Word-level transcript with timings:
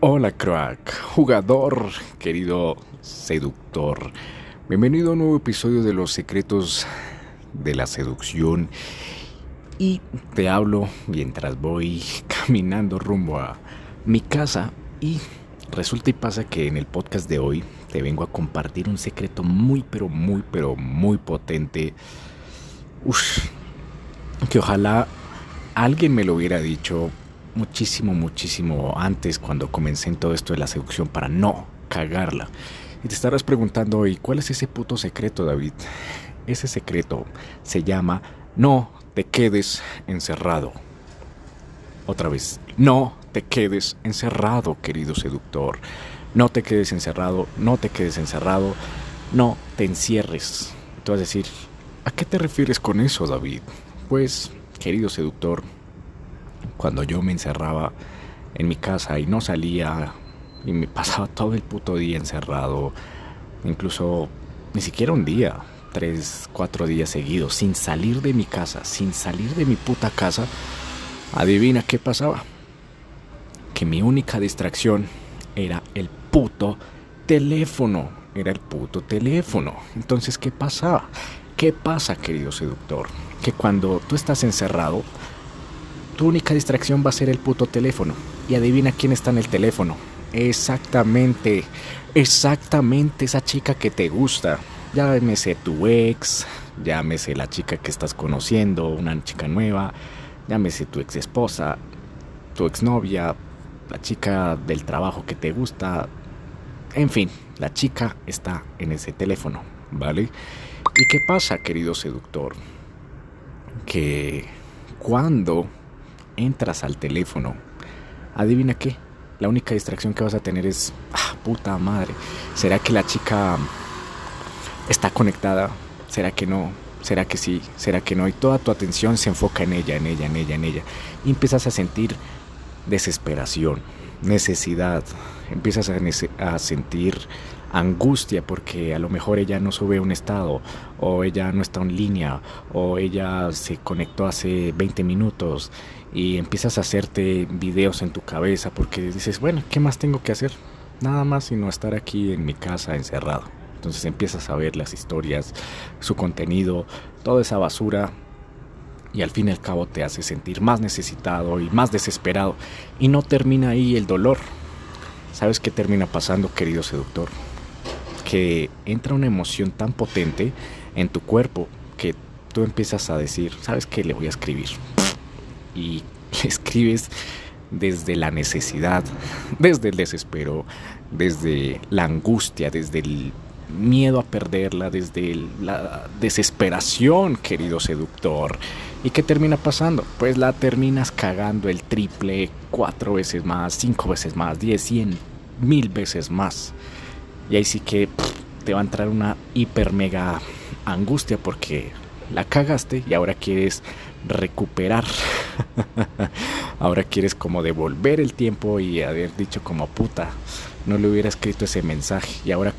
Hola 0.00 0.30
crack, 0.30 0.96
jugador, 1.16 1.90
querido 2.20 2.76
seductor. 3.00 4.12
Bienvenido 4.68 5.08
a 5.08 5.12
un 5.14 5.18
nuevo 5.18 5.36
episodio 5.38 5.82
de 5.82 5.92
Los 5.92 6.12
Secretos 6.12 6.86
de 7.52 7.74
la 7.74 7.84
Seducción. 7.88 8.68
Y 9.76 10.00
te 10.34 10.48
hablo 10.48 10.88
mientras 11.08 11.60
voy 11.60 12.00
caminando 12.28 13.00
rumbo 13.00 13.40
a 13.40 13.58
mi 14.04 14.20
casa. 14.20 14.70
Y 15.00 15.18
resulta 15.72 16.10
y 16.10 16.12
pasa 16.12 16.44
que 16.44 16.68
en 16.68 16.76
el 16.76 16.86
podcast 16.86 17.28
de 17.28 17.40
hoy 17.40 17.64
te 17.90 18.00
vengo 18.00 18.22
a 18.22 18.30
compartir 18.30 18.88
un 18.88 18.98
secreto 18.98 19.42
muy, 19.42 19.82
pero 19.82 20.08
muy, 20.08 20.44
pero 20.48 20.76
muy 20.76 21.18
potente. 21.18 21.92
Uf, 23.04 23.48
que 24.48 24.60
ojalá 24.60 25.08
alguien 25.74 26.14
me 26.14 26.22
lo 26.22 26.36
hubiera 26.36 26.60
dicho 26.60 27.10
muchísimo, 27.58 28.14
muchísimo 28.14 28.94
antes 28.96 29.40
cuando 29.40 29.70
comencé 29.72 30.08
en 30.08 30.16
todo 30.16 30.32
esto 30.32 30.52
de 30.52 30.60
la 30.60 30.68
seducción 30.68 31.08
para 31.08 31.28
no 31.28 31.66
cagarla. 31.88 32.48
Y 33.02 33.08
te 33.08 33.14
estarás 33.14 33.42
preguntando 33.42 33.98
hoy, 33.98 34.16
¿cuál 34.16 34.38
es 34.38 34.50
ese 34.50 34.68
puto 34.68 34.96
secreto, 34.96 35.44
David? 35.44 35.72
Ese 36.46 36.68
secreto 36.68 37.26
se 37.64 37.82
llama 37.82 38.22
no 38.54 38.90
te 39.14 39.24
quedes 39.24 39.82
encerrado. 40.06 40.72
Otra 42.06 42.28
vez, 42.28 42.60
no 42.76 43.16
te 43.32 43.42
quedes 43.42 43.96
encerrado, 44.04 44.76
querido 44.80 45.16
seductor. 45.16 45.80
No 46.34 46.48
te 46.50 46.62
quedes 46.62 46.92
encerrado, 46.92 47.48
no 47.56 47.76
te 47.76 47.88
quedes 47.88 48.18
encerrado, 48.18 48.74
no 49.32 49.56
te 49.76 49.84
encierres. 49.84 50.72
Tú 51.02 51.12
vas 51.12 51.18
a 51.18 51.22
decir, 51.22 51.46
¿a 52.04 52.12
qué 52.12 52.24
te 52.24 52.38
refieres 52.38 52.78
con 52.78 53.00
eso, 53.00 53.26
David? 53.26 53.62
Pues, 54.08 54.52
querido 54.78 55.08
seductor, 55.08 55.64
cuando 56.78 57.02
yo 57.02 57.20
me 57.20 57.32
encerraba 57.32 57.92
en 58.54 58.68
mi 58.68 58.76
casa 58.76 59.18
y 59.18 59.26
no 59.26 59.42
salía 59.42 60.14
y 60.64 60.72
me 60.72 60.88
pasaba 60.88 61.26
todo 61.34 61.52
el 61.52 61.60
puto 61.60 61.96
día 61.96 62.16
encerrado, 62.16 62.94
incluso 63.64 64.30
ni 64.72 64.80
siquiera 64.80 65.12
un 65.12 65.26
día, 65.26 65.56
tres, 65.92 66.48
cuatro 66.52 66.86
días 66.86 67.10
seguidos, 67.10 67.54
sin 67.54 67.74
salir 67.74 68.22
de 68.22 68.32
mi 68.32 68.44
casa, 68.44 68.84
sin 68.84 69.12
salir 69.12 69.54
de 69.54 69.66
mi 69.66 69.76
puta 69.76 70.08
casa, 70.08 70.46
adivina 71.34 71.82
qué 71.82 71.98
pasaba. 71.98 72.42
Que 73.74 73.84
mi 73.84 74.02
única 74.02 74.40
distracción 74.40 75.06
era 75.54 75.82
el 75.94 76.08
puto 76.08 76.78
teléfono, 77.26 78.10
era 78.34 78.50
el 78.50 78.58
puto 78.58 79.02
teléfono. 79.02 79.74
Entonces, 79.94 80.38
¿qué 80.38 80.50
pasaba? 80.50 81.08
¿Qué 81.56 81.72
pasa, 81.72 82.16
querido 82.16 82.52
seductor? 82.52 83.08
Que 83.42 83.52
cuando 83.52 84.00
tú 84.08 84.16
estás 84.16 84.44
encerrado, 84.44 85.02
tu 86.18 86.26
única 86.26 86.52
distracción 86.52 87.04
va 87.06 87.10
a 87.10 87.12
ser 87.12 87.28
el 87.30 87.38
puto 87.38 87.66
teléfono. 87.66 88.12
Y 88.48 88.56
adivina 88.56 88.90
quién 88.90 89.12
está 89.12 89.30
en 89.30 89.38
el 89.38 89.46
teléfono. 89.46 89.96
Exactamente, 90.32 91.62
exactamente 92.12 93.24
esa 93.24 93.40
chica 93.40 93.74
que 93.74 93.92
te 93.92 94.08
gusta. 94.08 94.58
Llámese 94.94 95.54
tu 95.54 95.86
ex, 95.86 96.44
llámese 96.82 97.36
la 97.36 97.48
chica 97.48 97.76
que 97.76 97.92
estás 97.92 98.14
conociendo, 98.14 98.88
una 98.88 99.22
chica 99.22 99.46
nueva, 99.46 99.94
llámese 100.48 100.86
tu 100.86 100.98
ex 100.98 101.14
esposa, 101.14 101.78
tu 102.56 102.66
exnovia, 102.66 103.36
la 103.88 104.00
chica 104.00 104.56
del 104.56 104.84
trabajo 104.84 105.24
que 105.24 105.36
te 105.36 105.52
gusta. 105.52 106.08
En 106.94 107.10
fin, 107.10 107.30
la 107.58 107.72
chica 107.72 108.16
está 108.26 108.64
en 108.80 108.90
ese 108.90 109.12
teléfono, 109.12 109.62
¿vale? 109.92 110.22
¿Y 110.22 111.06
qué 111.08 111.20
pasa, 111.28 111.58
querido 111.58 111.94
seductor? 111.94 112.56
Que 113.86 114.46
cuando 114.98 115.68
entras 116.38 116.84
al 116.84 116.96
teléfono, 116.96 117.54
adivina 118.34 118.74
qué, 118.74 118.96
la 119.40 119.48
única 119.48 119.74
distracción 119.74 120.14
que 120.14 120.24
vas 120.24 120.34
a 120.34 120.40
tener 120.40 120.66
es, 120.66 120.92
ah, 121.12 121.34
puta 121.44 121.76
madre, 121.78 122.14
¿será 122.54 122.78
que 122.78 122.92
la 122.92 123.04
chica 123.04 123.56
está 124.88 125.10
conectada? 125.10 125.70
¿Será 126.08 126.30
que 126.30 126.46
no? 126.46 126.72
¿Será 127.02 127.24
que 127.24 127.36
sí? 127.36 127.60
¿Será 127.76 128.00
que 128.00 128.16
no? 128.16 128.26
Y 128.26 128.32
toda 128.32 128.58
tu 128.58 128.70
atención 128.70 129.16
se 129.16 129.28
enfoca 129.28 129.62
en 129.62 129.72
ella, 129.72 129.96
en 129.96 130.06
ella, 130.06 130.26
en 130.26 130.36
ella, 130.36 130.54
en 130.54 130.64
ella. 130.64 130.82
Y 131.24 131.30
empiezas 131.30 131.66
a 131.66 131.70
sentir 131.70 132.16
desesperación, 132.86 133.80
necesidad, 134.22 135.04
empiezas 135.50 135.90
a, 135.90 135.98
a 136.38 136.58
sentir 136.58 137.18
angustia 137.72 138.42
porque 138.42 138.94
a 138.94 138.98
lo 138.98 139.08
mejor 139.08 139.38
ella 139.38 139.60
no 139.60 139.72
sube 139.72 140.00
un 140.00 140.10
estado 140.10 140.62
o 140.98 141.22
ella 141.24 141.52
no 141.52 141.62
está 141.62 141.82
en 141.82 141.96
línea 141.96 142.40
o 142.72 142.98
ella 142.98 143.52
se 143.52 143.76
conectó 143.76 144.26
hace 144.26 144.72
20 144.72 145.04
minutos 145.04 145.70
y 146.12 146.38
empiezas 146.38 146.78
a 146.78 146.82
hacerte 146.82 147.46
videos 147.50 148.02
en 148.02 148.10
tu 148.10 148.20
cabeza 148.22 148.70
porque 148.70 149.02
dices, 149.02 149.40
bueno, 149.40 149.62
¿qué 149.70 149.80
más 149.80 149.98
tengo 149.98 150.22
que 150.22 150.32
hacer? 150.32 150.52
Nada 151.00 151.24
más 151.24 151.44
sino 151.44 151.68
estar 151.68 151.94
aquí 151.94 152.32
en 152.32 152.44
mi 152.44 152.54
casa 152.54 152.96
encerrado. 152.96 153.44
Entonces 153.76 154.04
empiezas 154.04 154.50
a 154.50 154.56
ver 154.56 154.74
las 154.74 154.92
historias, 154.92 155.54
su 156.00 156.16
contenido, 156.16 156.86
toda 157.22 157.42
esa 157.42 157.58
basura 157.58 158.10
y 159.12 159.22
al 159.22 159.30
fin 159.30 159.48
y 159.48 159.52
al 159.52 159.60
cabo 159.60 159.86
te 159.86 160.02
hace 160.02 160.22
sentir 160.22 160.60
más 160.60 160.80
necesitado 160.80 161.60
y 161.60 161.70
más 161.70 161.92
desesperado 161.92 162.56
y 162.98 163.08
no 163.08 163.22
termina 163.22 163.70
ahí 163.70 163.96
el 163.96 164.06
dolor. 164.06 164.38
¿Sabes 165.32 165.60
qué 165.60 165.70
termina 165.70 166.06
pasando, 166.06 166.52
querido 166.52 166.82
seductor? 166.82 167.28
Que 168.24 168.70
entra 168.84 169.14
una 169.14 169.26
emoción 169.26 169.70
tan 169.70 169.92
potente 169.92 170.52
en 170.96 171.08
tu 171.08 171.20
cuerpo 171.20 171.68
que 171.96 172.14
tú 172.52 172.64
empiezas 172.64 173.08
a 173.10 173.16
decir, 173.16 173.52
¿sabes 173.60 173.86
qué? 173.86 174.02
Le 174.02 174.14
voy 174.14 174.26
a 174.26 174.30
escribir 174.30 174.68
y 175.74 176.02
escribes 176.44 177.10
desde 177.70 178.16
la 178.16 178.30
necesidad, 178.30 179.04
desde 179.58 179.90
el 179.90 179.96
desespero, 179.96 180.64
desde 181.10 181.80
la 181.90 182.04
angustia, 182.04 182.70
desde 182.70 183.00
el 183.00 183.32
miedo 183.68 184.18
a 184.20 184.22
perderla, 184.22 184.90
desde 184.90 185.36
la 185.60 186.06
desesperación, 186.20 187.36
querido 187.36 187.80
seductor. 187.80 188.58
¿Y 189.04 189.10
qué 189.10 189.22
termina 189.22 189.56
pasando? 189.56 190.04
Pues 190.18 190.38
la 190.38 190.52
terminas 190.52 191.12
cagando 191.12 191.68
el 191.68 191.82
triple, 191.82 192.50
cuatro 192.70 193.14
veces 193.14 193.44
más, 193.44 193.74
cinco 193.74 194.08
veces 194.08 194.34
más, 194.34 194.58
diez, 194.58 194.82
cien, 194.82 195.16
mil 195.60 195.88
veces 195.88 196.30
más. 196.30 196.72
Y 197.50 197.56
ahí 197.56 197.64
sí 197.64 197.80
que 197.80 198.08
te 198.64 198.74
va 198.74 198.80
a 198.80 198.82
entrar 198.82 199.08
una 199.08 199.36
hiper 199.54 199.92
mega 199.92 200.40
angustia 200.84 201.38
porque 201.38 201.92
la 202.34 202.44
cagaste 202.44 203.04
y 203.08 203.14
ahora 203.14 203.34
quieres 203.34 203.82
recuperar. 204.26 205.04
ahora 206.80 207.04
quieres 207.04 207.34
como 207.34 207.62
devolver 207.62 208.20
el 208.20 208.34
tiempo 208.34 208.80
y 208.80 209.02
haber 209.02 209.36
dicho 209.36 209.62
como 209.62 209.86
puta, 209.86 210.30
no 210.86 210.98
le 210.98 211.08
hubiera 211.08 211.28
escrito 211.28 211.64
ese 211.64 211.82
mensaje 211.82 212.32
y 212.44 212.52
ahora 212.52 212.72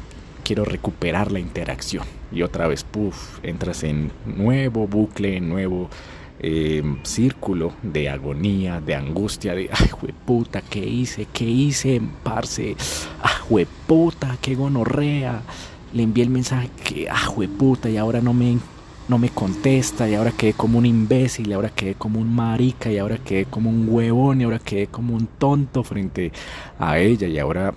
quiero 0.43 0.65
recuperar 0.65 1.31
la 1.31 1.39
interacción. 1.39 2.05
Y 2.31 2.41
otra 2.43 2.67
vez, 2.67 2.83
puff, 2.83 3.39
entras 3.43 3.83
en 3.83 4.11
nuevo 4.25 4.87
bucle, 4.87 5.39
nuevo 5.41 5.89
eh, 6.39 6.81
círculo 7.03 7.73
de 7.83 8.09
agonía, 8.09 8.79
de 8.79 8.95
angustia, 8.95 9.53
de, 9.53 9.69
ay, 9.71 9.89
puta, 10.25 10.61
¿qué 10.61 10.79
hice? 10.79 11.27
¿Qué 11.31 11.45
hice, 11.45 12.01
parce? 12.23 12.75
Ay, 13.21 13.67
puta, 13.87 14.37
qué 14.41 14.55
gonorrea. 14.55 15.41
Le 15.93 16.03
envié 16.03 16.23
el 16.23 16.29
mensaje 16.29 16.69
que, 16.83 17.07
ay, 17.09 17.47
puta, 17.47 17.89
y 17.89 17.97
ahora 17.97 18.21
no 18.21 18.33
me 18.33 18.57
no 19.09 19.17
me 19.17 19.29
contesta 19.29 20.07
y 20.07 20.13
ahora 20.13 20.31
quedé 20.31 20.53
como 20.53 20.77
un 20.77 20.85
imbécil 20.85 21.49
y 21.49 21.53
ahora 21.53 21.69
quedé 21.69 21.95
como 21.95 22.19
un 22.19 22.33
marica 22.33 22.91
y 22.91 22.99
ahora 22.99 23.17
quedé 23.17 23.45
como 23.45 23.69
un 23.71 23.87
huevón 23.89 24.39
y 24.39 24.43
ahora 24.43 24.59
quedé 24.59 24.87
como 24.87 25.15
un 25.15 25.25
tonto 25.25 25.83
frente 25.83 26.31
a 26.77 26.99
ella 26.99 27.27
y 27.27 27.39
ahora 27.39 27.73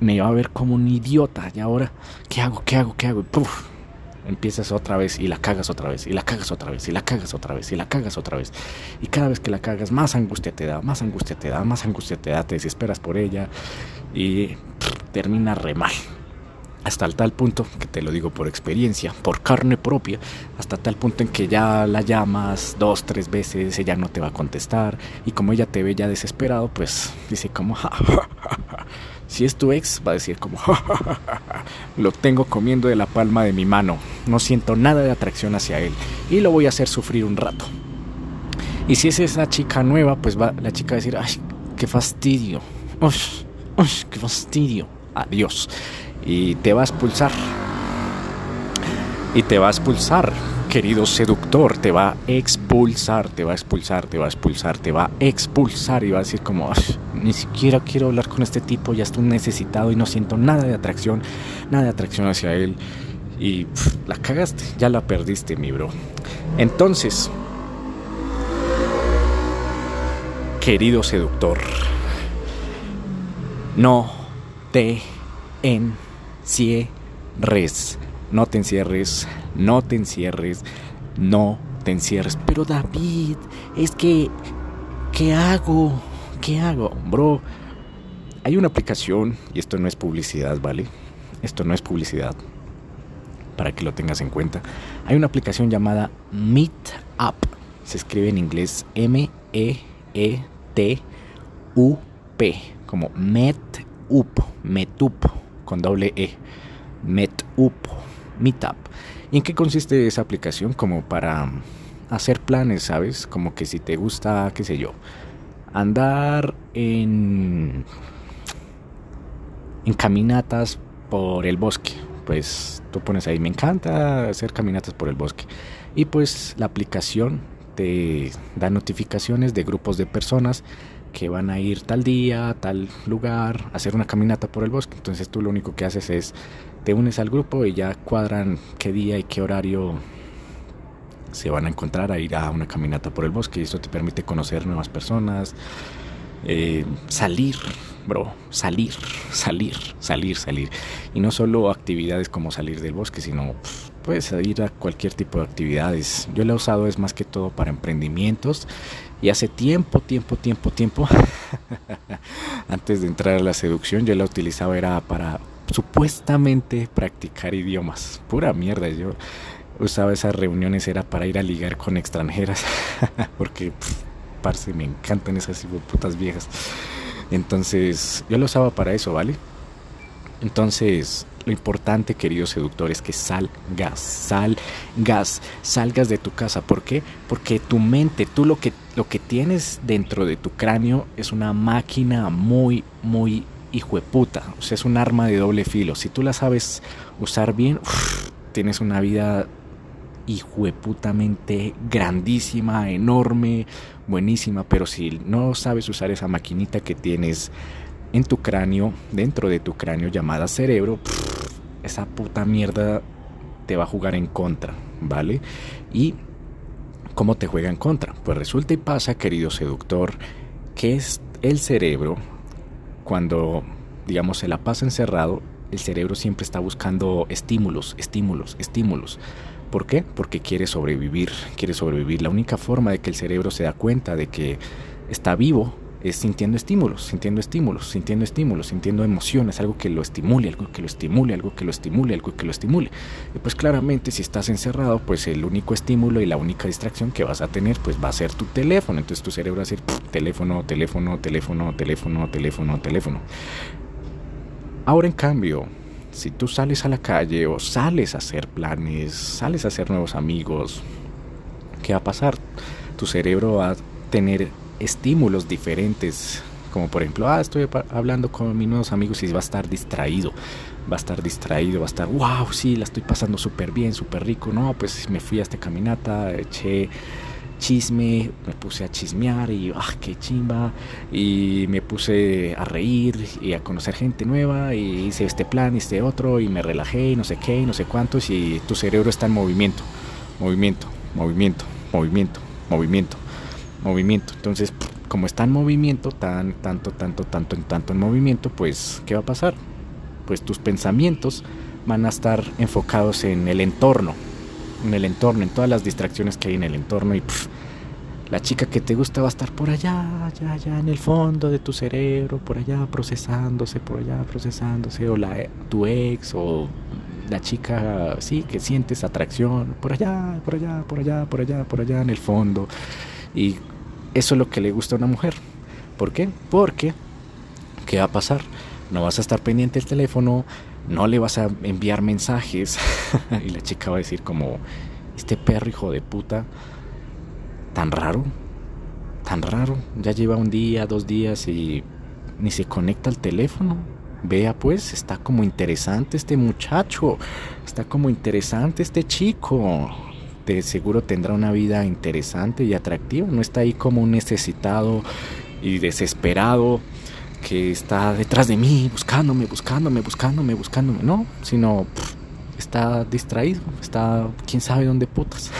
me 0.00 0.14
iba 0.14 0.28
a 0.28 0.30
ver 0.32 0.50
como 0.50 0.74
un 0.74 0.86
idiota 0.86 1.50
y 1.54 1.60
ahora 1.60 1.90
¿qué 2.28 2.42
hago? 2.42 2.62
¿qué 2.64 2.76
hago? 2.76 2.94
¿qué 2.96 3.06
hago? 3.06 3.24
empiezas 4.28 4.70
otra 4.70 4.98
vez 4.98 5.18
y 5.18 5.28
la 5.28 5.38
cagas 5.38 5.70
otra 5.70 5.88
vez 5.88 6.06
y 6.06 6.12
la 6.12 6.22
cagas 6.22 6.52
otra 6.52 6.70
vez 6.70 6.86
y 6.86 6.92
la 6.92 7.02
cagas 7.02 7.32
otra 7.32 7.54
vez 7.54 7.72
y 7.72 7.76
la 7.76 7.88
cagas 7.88 8.18
otra 8.18 8.36
vez 8.36 8.52
y 9.00 9.06
cada 9.06 9.28
vez 9.28 9.40
que 9.40 9.50
la 9.50 9.60
cagas 9.60 9.92
más 9.92 10.14
angustia 10.14 10.52
te 10.52 10.66
da, 10.66 10.82
más 10.82 11.00
angustia 11.00 11.38
te 11.38 11.48
da, 11.48 11.64
más 11.64 11.86
angustia 11.86 12.18
te 12.18 12.30
da, 12.30 12.46
te 12.46 12.56
desesperas 12.56 13.00
por 13.00 13.16
ella 13.16 13.48
y 14.14 14.56
termina 15.12 15.54
re 15.54 15.74
mal 15.74 15.92
hasta 16.84 17.08
tal 17.08 17.32
punto, 17.32 17.66
que 17.78 17.86
te 17.86 18.02
lo 18.02 18.10
digo 18.10 18.30
por 18.30 18.48
experiencia, 18.48 19.12
por 19.22 19.42
carne 19.42 19.76
propia, 19.76 20.18
hasta 20.58 20.76
tal 20.76 20.96
punto 20.96 21.22
en 21.22 21.28
que 21.28 21.46
ya 21.46 21.86
la 21.86 22.00
llamas 22.00 22.76
dos, 22.78 23.04
tres 23.04 23.30
veces, 23.30 23.78
ella 23.78 23.96
no 23.96 24.08
te 24.08 24.20
va 24.20 24.28
a 24.28 24.32
contestar 24.32 24.98
y 25.26 25.32
como 25.32 25.52
ella 25.52 25.66
te 25.66 25.82
ve 25.82 25.94
ya 25.94 26.08
desesperado, 26.08 26.68
pues 26.68 27.12
dice 27.28 27.50
como, 27.50 27.76
si 29.26 29.44
es 29.44 29.56
tu 29.56 29.72
ex, 29.72 30.00
va 30.06 30.12
a 30.12 30.14
decir 30.14 30.38
como, 30.38 30.58
lo 31.98 32.12
tengo 32.12 32.44
comiendo 32.44 32.88
de 32.88 32.96
la 32.96 33.06
palma 33.06 33.44
de 33.44 33.52
mi 33.52 33.66
mano, 33.66 33.98
no 34.26 34.38
siento 34.38 34.74
nada 34.74 35.02
de 35.02 35.10
atracción 35.10 35.54
hacia 35.54 35.80
él 35.80 35.92
y 36.30 36.40
lo 36.40 36.50
voy 36.50 36.66
a 36.66 36.70
hacer 36.70 36.88
sufrir 36.88 37.24
un 37.24 37.36
rato. 37.36 37.66
Y 38.88 38.96
si 38.96 39.08
es 39.08 39.20
esa 39.20 39.48
chica 39.48 39.82
nueva, 39.82 40.16
pues 40.16 40.40
va 40.40 40.52
la 40.60 40.72
chica 40.72 40.94
a 40.94 40.96
decir, 40.96 41.16
ay, 41.16 41.34
qué 41.76 41.86
fastidio, 41.86 42.60
uy, 43.00 43.86
qué 44.10 44.18
fastidio, 44.18 44.86
adiós 45.14 45.68
y 46.24 46.54
te 46.56 46.72
va 46.72 46.82
a 46.82 46.84
expulsar. 46.84 47.32
Y 49.34 49.42
te 49.42 49.58
va 49.58 49.68
a 49.68 49.70
expulsar, 49.70 50.32
querido 50.68 51.06
seductor, 51.06 51.76
te 51.78 51.90
va 51.90 52.10
a 52.10 52.16
expulsar 52.26 53.28
te 53.28 53.44
va 53.44 53.52
a 53.52 53.54
expulsar, 53.54 54.06
te 54.06 54.18
va 54.18 54.24
a 54.24 54.28
expulsar, 54.28 54.78
te 54.78 54.92
va 54.92 55.04
a 55.04 55.10
expulsar 55.18 56.04
y 56.04 56.10
va 56.12 56.18
a 56.18 56.22
decir 56.22 56.40
como, 56.40 56.70
ni 57.14 57.32
siquiera 57.32 57.80
quiero 57.80 58.06
hablar 58.06 58.28
con 58.28 58.42
este 58.42 58.60
tipo, 58.60 58.94
ya 58.94 59.02
estoy 59.02 59.24
necesitado 59.24 59.90
y 59.90 59.96
no 59.96 60.06
siento 60.06 60.36
nada 60.36 60.62
de 60.62 60.74
atracción, 60.74 61.22
nada 61.70 61.84
de 61.84 61.90
atracción 61.90 62.28
hacia 62.28 62.54
él. 62.54 62.76
Y 63.38 63.66
la 64.06 64.16
cagaste, 64.16 64.62
ya 64.78 64.88
la 64.88 65.06
perdiste, 65.06 65.56
mi 65.56 65.72
bro. 65.72 65.88
Entonces, 66.58 67.30
querido 70.60 71.02
seductor, 71.02 71.58
no 73.76 74.10
te 74.72 75.02
encierres, 76.50 77.96
no 78.32 78.46
te 78.46 78.58
encierres, 78.58 79.28
no 79.54 79.82
te 79.82 79.94
encierres, 79.94 80.64
no 81.16 81.58
te 81.84 81.92
encierres. 81.92 82.36
Pero 82.44 82.64
David, 82.64 83.36
es 83.76 83.92
que, 83.92 84.28
¿qué 85.12 85.32
hago? 85.32 85.92
¿Qué 86.40 86.58
hago? 86.58 86.90
Bro, 87.08 87.40
hay 88.42 88.56
una 88.56 88.66
aplicación, 88.66 89.36
y 89.54 89.60
esto 89.60 89.78
no 89.78 89.86
es 89.86 89.94
publicidad, 89.94 90.58
¿vale? 90.60 90.86
Esto 91.42 91.62
no 91.62 91.72
es 91.72 91.82
publicidad, 91.82 92.34
para 93.56 93.70
que 93.72 93.84
lo 93.84 93.94
tengas 93.94 94.20
en 94.20 94.30
cuenta. 94.30 94.60
Hay 95.06 95.14
una 95.14 95.28
aplicación 95.28 95.70
llamada 95.70 96.10
Meetup. 96.32 97.36
Se 97.84 97.96
escribe 97.96 98.28
en 98.28 98.38
inglés 98.38 98.84
M-E-E-T-U-P, 98.96 99.80
como 102.86 103.10
Meetup, 103.14 104.40
Meetup, 104.64 105.39
con 105.70 105.82
doble 105.82 106.12
E. 106.16 106.30
Meetup, 107.04 107.72
Meetup. 108.40 108.74
¿Y 109.30 109.36
en 109.36 109.42
qué 109.44 109.54
consiste 109.54 110.08
esa 110.08 110.22
aplicación? 110.22 110.72
Como 110.72 111.02
para 111.02 111.48
hacer 112.10 112.40
planes, 112.40 112.82
¿sabes? 112.82 113.28
Como 113.28 113.54
que 113.54 113.66
si 113.66 113.78
te 113.78 113.94
gusta, 113.94 114.50
qué 114.52 114.64
sé 114.64 114.78
yo, 114.78 114.94
andar 115.72 116.56
en, 116.74 117.84
en 119.84 119.94
caminatas 119.94 120.80
por 121.08 121.46
el 121.46 121.56
bosque. 121.56 121.92
Pues 122.26 122.82
tú 122.90 122.98
pones 122.98 123.28
ahí, 123.28 123.38
me 123.38 123.48
encanta 123.48 124.28
hacer 124.28 124.52
caminatas 124.52 124.92
por 124.92 125.08
el 125.08 125.14
bosque. 125.14 125.44
Y 125.94 126.06
pues 126.06 126.56
la 126.58 126.66
aplicación 126.66 127.42
te 127.76 128.32
da 128.56 128.70
notificaciones 128.70 129.54
de 129.54 129.62
grupos 129.62 129.98
de 129.98 130.06
personas 130.06 130.64
que 131.12 131.28
van 131.28 131.50
a 131.50 131.58
ir 131.58 131.82
tal 131.82 132.02
día, 132.02 132.56
tal 132.60 132.88
lugar, 133.06 133.70
hacer 133.72 133.94
una 133.94 134.06
caminata 134.06 134.48
por 134.48 134.64
el 134.64 134.70
bosque. 134.70 134.96
Entonces 134.96 135.28
tú 135.28 135.42
lo 135.42 135.50
único 135.50 135.74
que 135.74 135.84
haces 135.84 136.10
es 136.10 136.34
te 136.84 136.94
unes 136.94 137.18
al 137.18 137.30
grupo 137.30 137.64
y 137.64 137.74
ya 137.74 137.94
cuadran 137.94 138.58
qué 138.78 138.92
día 138.92 139.18
y 139.18 139.24
qué 139.24 139.42
horario 139.42 139.94
se 141.32 141.50
van 141.50 141.66
a 141.66 141.68
encontrar 141.68 142.10
a 142.10 142.18
ir 142.18 142.34
a 142.34 142.50
una 142.50 142.66
caminata 142.66 143.10
por 143.10 143.24
el 143.24 143.30
bosque 143.30 143.60
y 143.60 143.62
eso 143.64 143.80
te 143.80 143.88
permite 143.88 144.22
conocer 144.22 144.66
nuevas 144.66 144.88
personas, 144.88 145.54
eh, 146.44 146.84
salir, 147.08 147.56
bro, 148.06 148.32
salir, 148.50 148.94
salir, 149.30 149.76
salir, 150.00 150.36
salir. 150.36 150.70
Y 151.14 151.20
no 151.20 151.30
solo 151.30 151.70
actividades 151.70 152.28
como 152.28 152.50
salir 152.50 152.80
del 152.80 152.94
bosque, 152.94 153.20
sino 153.20 153.54
puedes 154.02 154.32
ir 154.32 154.62
a 154.62 154.68
cualquier 154.68 155.14
tipo 155.14 155.38
de 155.38 155.44
actividades. 155.44 156.28
Yo 156.34 156.44
la 156.44 156.52
he 156.52 156.56
usado 156.56 156.86
es 156.86 156.98
más 156.98 157.14
que 157.14 157.24
todo 157.24 157.50
para 157.50 157.70
emprendimientos 157.70 158.66
y 159.22 159.28
hace 159.28 159.48
tiempo, 159.48 160.00
tiempo, 160.00 160.36
tiempo, 160.36 160.70
tiempo, 160.70 161.08
antes 162.68 163.02
de 163.02 163.06
entrar 163.06 163.36
a 163.36 163.42
la 163.42 163.52
seducción, 163.52 164.06
yo 164.06 164.14
la 164.14 164.24
utilizaba 164.24 164.78
era 164.78 165.00
para 165.00 165.40
supuestamente 165.70 166.88
practicar 166.92 167.54
idiomas. 167.54 168.22
Pura 168.28 168.52
mierda, 168.54 168.88
yo 168.88 169.12
usaba 169.78 170.12
esas 170.12 170.34
reuniones 170.34 170.88
era 170.88 171.02
para 171.02 171.26
ir 171.26 171.38
a 171.38 171.42
ligar 171.42 171.76
con 171.76 171.96
extranjeras, 171.96 172.64
porque, 173.38 173.72
parce, 174.42 174.72
me 174.72 174.84
encantan 174.84 175.36
esas 175.36 175.66
putas 175.90 176.18
viejas. 176.18 176.48
Entonces, 177.30 178.24
yo 178.28 178.38
lo 178.38 178.46
usaba 178.46 178.70
para 178.70 178.94
eso, 178.94 179.12
¿vale? 179.12 179.34
Entonces, 180.42 181.26
lo 181.44 181.52
importante, 181.52 182.14
querido 182.14 182.46
seductor, 182.46 182.90
es 182.90 183.02
que 183.02 183.12
salgas, 183.12 183.98
salgas, 183.98 185.42
salgas 185.62 186.08
de 186.08 186.18
tu 186.18 186.32
casa. 186.32 186.60
¿Por 186.60 186.82
qué? 186.82 187.02
Porque 187.28 187.58
tu 187.58 187.78
mente, 187.78 188.26
tú 188.26 188.44
lo 188.44 188.58
que, 188.58 188.72
lo 188.96 189.08
que 189.08 189.18
tienes 189.18 189.80
dentro 189.86 190.24
de 190.24 190.36
tu 190.36 190.50
cráneo 190.50 191.06
es 191.16 191.32
una 191.32 191.52
máquina 191.52 192.30
muy, 192.30 192.84
muy 193.02 193.44
hijo 193.72 194.00
puta. 194.00 194.42
O 194.58 194.62
sea, 194.62 194.74
es 194.74 194.84
un 194.84 194.96
arma 194.96 195.26
de 195.26 195.36
doble 195.36 195.64
filo. 195.64 195.94
Si 195.94 196.08
tú 196.08 196.22
la 196.22 196.32
sabes 196.32 196.82
usar 197.20 197.54
bien, 197.54 197.80
tienes 198.52 198.80
una 198.80 199.00
vida 199.00 199.46
hijueputamente 200.26 201.74
grandísima, 201.90 202.90
enorme, 202.90 203.66
buenísima, 204.06 204.64
pero 204.64 204.86
si 204.86 205.20
no 205.24 205.54
sabes 205.54 205.88
usar 205.88 206.10
esa 206.10 206.28
maquinita 206.28 206.80
que 206.80 206.94
tienes 206.94 207.50
en 208.12 208.24
tu 208.24 208.38
cráneo, 208.38 208.92
dentro 209.12 209.48
de 209.48 209.60
tu 209.60 209.74
cráneo 209.74 210.08
llamada 210.08 210.48
cerebro, 210.48 210.98
esa 211.82 212.06
puta 212.06 212.44
mierda 212.44 213.02
te 213.66 213.76
va 213.76 213.84
a 213.84 213.86
jugar 213.86 214.14
en 214.14 214.26
contra, 214.26 214.74
¿vale? 215.00 215.40
Y 215.92 216.14
¿cómo 217.14 217.36
te 217.36 217.46
juega 217.46 217.68
en 217.68 217.76
contra? 217.76 218.14
Pues 218.24 218.36
resulta 218.36 218.74
y 218.74 218.78
pasa, 218.78 219.14
querido 219.16 219.50
seductor, 219.50 220.12
que 220.74 220.94
es 220.94 221.20
el 221.42 221.58
cerebro 221.58 222.16
cuando 223.04 223.64
digamos 224.06 224.38
se 224.38 224.48
la 224.48 224.58
pasa 224.58 224.84
encerrado, 224.84 225.42
el 225.70 225.78
cerebro 225.78 226.14
siempre 226.14 226.44
está 226.44 226.58
buscando 226.58 227.26
estímulos, 227.28 227.94
estímulos, 227.98 228.56
estímulos. 228.58 229.18
¿Por 229.70 229.86
qué? 229.86 230.02
Porque 230.02 230.40
quiere 230.40 230.66
sobrevivir, 230.66 231.30
quiere 231.56 231.74
sobrevivir. 231.74 232.22
La 232.22 232.28
única 232.28 232.56
forma 232.56 232.90
de 232.90 232.98
que 232.98 233.10
el 233.10 233.16
cerebro 233.16 233.52
se 233.52 233.62
da 233.62 233.72
cuenta 233.72 234.16
de 234.16 234.26
que 234.26 234.58
está 235.08 235.36
vivo 235.36 235.74
es 236.02 236.16
sintiendo 236.16 236.56
estímulos, 236.56 237.02
sintiendo 237.02 237.40
estímulos, 237.40 237.88
sintiendo 237.88 238.24
estímulos, 238.24 238.68
sintiendo 238.68 239.04
emociones, 239.04 239.60
algo 239.60 239.76
que 239.76 239.90
lo 239.90 240.00
estimule, 240.00 240.48
algo 240.48 240.70
que 240.72 240.80
lo 240.80 240.86
estimule, 240.86 241.34
algo 241.34 241.54
que 241.54 241.64
lo 241.64 241.70
estimule, 241.70 242.14
algo 242.14 242.34
que 242.34 242.44
lo 242.44 242.50
estimule. 242.50 242.90
Y 243.34 243.38
pues 243.38 243.54
claramente 243.54 244.10
si 244.10 244.22
estás 244.22 244.48
encerrado, 244.48 245.00
pues 245.00 245.26
el 245.26 245.44
único 245.44 245.74
estímulo 245.74 246.20
y 246.20 246.26
la 246.26 246.36
única 246.36 246.66
distracción 246.66 247.12
que 247.12 247.24
vas 247.24 247.42
a 247.42 247.48
tener, 247.48 247.78
pues 247.78 248.02
va 248.02 248.08
a 248.08 248.12
ser 248.12 248.32
tu 248.32 248.46
teléfono. 248.46 248.98
Entonces 248.98 249.22
tu 249.22 249.30
cerebro 249.30 249.58
va 249.58 249.62
a 249.62 249.66
decir 249.66 249.80
teléfono, 250.10 250.64
teléfono, 250.64 251.18
teléfono, 251.18 251.74
teléfono, 251.74 252.30
teléfono, 252.30 252.80
teléfono. 252.80 253.20
Ahora 254.86 255.06
en 255.06 255.12
cambio, 255.12 255.66
si 256.12 256.30
tú 256.30 256.48
sales 256.48 256.84
a 256.84 256.88
la 256.88 256.98
calle 256.98 257.46
o 257.46 257.58
sales 257.58 258.14
a 258.14 258.18
hacer 258.18 258.48
planes, 258.48 259.14
sales 259.14 259.64
a 259.64 259.68
hacer 259.68 259.90
nuevos 259.90 260.14
amigos, 260.14 260.82
¿qué 261.82 261.92
va 261.92 261.98
a 261.98 262.04
pasar? 262.04 262.36
Tu 262.96 263.06
cerebro 263.06 263.56
va 263.56 263.72
a 263.72 263.76
tener 264.10 264.48
estímulos 264.80 265.48
diferentes, 265.48 266.42
como 266.72 266.88
por 266.88 267.02
ejemplo, 267.02 267.28
ah, 267.28 267.40
estoy 267.40 267.68
hablando 267.90 268.32
con 268.32 268.56
mis 268.56 268.66
nuevos 268.66 268.92
amigos 268.92 269.22
y 269.22 269.28
va 269.28 269.38
a 269.38 269.40
estar 269.40 269.68
distraído, 269.68 270.32
va 270.90 270.96
a 270.96 270.98
estar 270.98 271.22
distraído, 271.22 271.80
va 271.80 271.86
a 271.86 271.88
estar, 271.88 272.08
wow, 272.08 272.52
sí, 272.52 272.76
la 272.76 272.84
estoy 272.84 273.02
pasando 273.02 273.38
súper 273.38 273.70
bien, 273.70 273.92
súper 273.92 274.24
rico, 274.24 274.50
no, 274.52 274.74
pues 274.74 275.08
me 275.10 275.20
fui 275.20 275.38
a 275.38 275.42
esta 275.42 275.58
caminata, 275.58 276.32
eché 276.34 276.88
chisme, 277.58 278.30
me 278.46 278.54
puse 278.54 278.84
a 278.84 278.88
chismear 278.88 279.50
y 279.50 279.70
ah, 279.74 279.94
qué 280.00 280.18
chimba, 280.18 280.72
y 281.12 281.66
me 281.68 281.82
puse 281.82 282.54
a 282.56 282.64
reír 282.64 283.24
y 283.40 283.52
a 283.52 283.62
conocer 283.62 283.94
gente 283.94 284.24
nueva 284.24 284.74
y 284.74 285.06
hice 285.06 285.26
este 285.26 285.44
plan, 285.44 285.76
este 285.76 286.02
otro 286.02 286.40
y 286.40 286.48
me 286.48 286.62
relajé 286.62 287.10
y 287.10 287.16
no 287.16 287.22
sé 287.22 287.36
qué 287.36 287.60
y 287.60 287.66
no 287.66 287.74
sé 287.74 287.84
cuántos 287.84 288.30
y 288.30 288.60
tu 288.66 288.74
cerebro 288.74 289.10
está 289.10 289.26
en 289.26 289.32
movimiento, 289.32 289.82
movimiento, 290.40 290.86
movimiento, 291.14 291.64
movimiento, 291.92 292.40
movimiento, 292.70 293.16
movimiento. 293.82 294.32
Entonces, 294.34 294.72
como 295.08 295.26
está 295.26 295.44
en 295.44 295.52
movimiento, 295.52 296.10
tan, 296.10 296.52
tanto, 296.54 296.90
tanto, 296.90 297.24
tanto, 297.24 297.56
en 297.56 297.62
tanto 297.64 297.92
en 297.92 297.98
movimiento, 297.98 298.50
pues, 298.50 299.02
¿qué 299.06 299.14
va 299.14 299.20
a 299.20 299.24
pasar? 299.24 299.54
Pues 300.26 300.42
tus 300.42 300.58
pensamientos 300.58 301.44
van 301.86 302.06
a 302.06 302.10
estar 302.10 302.44
enfocados 302.58 303.24
en 303.24 303.48
el 303.48 303.60
entorno, 303.60 304.14
en 304.84 304.94
el 304.94 305.04
entorno, 305.04 305.42
en 305.42 305.48
todas 305.48 305.68
las 305.68 305.82
distracciones 305.82 306.36
que 306.36 306.48
hay 306.48 306.54
en 306.54 306.62
el 306.62 306.74
entorno 306.74 307.14
y 307.14 307.22
la 308.30 308.40
chica 308.40 308.66
que 308.66 308.80
te 308.80 308.94
gusta 308.94 309.20
va 309.20 309.26
a 309.26 309.30
estar 309.30 309.50
por 309.50 309.70
allá, 309.70 310.26
allá, 310.26 310.52
allá 310.52 310.78
en 310.78 310.88
el 310.88 310.98
fondo 310.98 311.50
de 311.50 311.58
tu 311.58 311.72
cerebro, 311.72 312.38
por 312.38 312.58
allá 312.58 312.86
procesándose, 312.86 313.80
por 313.80 313.98
allá 313.98 314.22
procesándose, 314.22 315.08
o 315.08 315.16
la, 315.16 315.48
tu 315.68 315.84
ex, 315.86 316.32
o 316.36 316.68
la 317.28 317.40
chica, 317.40 318.16
sí, 318.20 318.42
que 318.42 318.60
sientes 318.60 319.02
atracción, 319.02 319.74
por 319.80 319.92
allá, 319.92 320.40
por 320.44 320.54
allá, 320.54 320.84
por 320.86 321.00
allá, 321.00 321.26
por 321.28 321.40
allá, 321.40 321.64
por 321.64 321.80
allá 321.80 322.02
en 322.02 322.10
el 322.10 322.18
fondo. 322.18 322.68
Y 323.34 323.56
eso 324.14 324.34
es 324.34 324.38
lo 324.38 324.50
que 324.50 324.60
le 324.60 324.72
gusta 324.72 324.94
a 324.94 324.98
una 324.98 325.06
mujer. 325.06 325.34
¿Por 325.96 326.12
qué? 326.12 326.28
Porque, 326.50 326.94
¿qué 327.86 327.98
va 327.98 328.04
a 328.04 328.08
pasar? 328.08 328.40
No 328.90 329.02
vas 329.02 329.18
a 329.18 329.20
estar 329.20 329.40
pendiente 329.40 329.78
del 329.78 329.88
teléfono, 329.88 330.44
no 330.88 331.06
le 331.06 331.18
vas 331.18 331.38
a 331.38 331.48
enviar 331.62 332.02
mensajes 332.02 332.78
y 333.46 333.50
la 333.50 333.60
chica 333.60 333.90
va 333.90 333.96
a 333.96 333.98
decir 333.98 334.22
como, 334.22 334.58
este 335.16 335.36
perro 335.36 335.68
hijo 335.68 335.92
de 335.92 336.00
puta, 336.00 336.44
tan 337.74 337.90
raro, 337.90 338.24
tan 339.24 339.42
raro, 339.42 339.76
ya 340.00 340.12
lleva 340.12 340.36
un 340.36 340.50
día, 340.50 340.86
dos 340.86 341.06
días 341.06 341.46
y 341.46 341.84
ni 342.38 342.50
se 342.50 342.64
conecta 342.64 343.10
al 343.10 343.18
teléfono. 343.18 343.76
Vea 344.22 344.54
pues, 344.58 344.92
está 344.92 345.16
como 345.16 345.44
interesante 345.44 346.16
este 346.16 346.36
muchacho, 346.36 347.18
está 347.64 347.84
como 347.84 348.10
interesante 348.10 348.82
este 348.82 349.04
chico. 349.04 349.90
De 350.46 350.62
seguro 350.62 351.02
tendrá 351.02 351.34
una 351.34 351.52
vida 351.52 351.84
interesante 351.84 352.64
y 352.64 352.74
atractiva. 352.74 353.26
No 353.30 353.40
está 353.40 353.60
ahí 353.60 353.72
como 353.72 354.02
un 354.02 354.10
necesitado 354.10 355.02
y 355.62 355.78
desesperado 355.78 356.80
que 357.46 357.70
está 357.70 358.12
detrás 358.12 358.48
de 358.48 358.56
mí, 358.56 358.88
buscándome, 358.92 359.46
buscándome, 359.46 360.00
buscándome, 360.00 360.54
buscándome. 360.54 361.02
No, 361.02 361.26
sino 361.42 361.86
está 362.58 363.04
distraído, 363.04 363.60
está 363.80 364.28
quién 364.46 364.60
sabe 364.60 364.84
dónde 364.84 365.06
putas. 365.06 365.50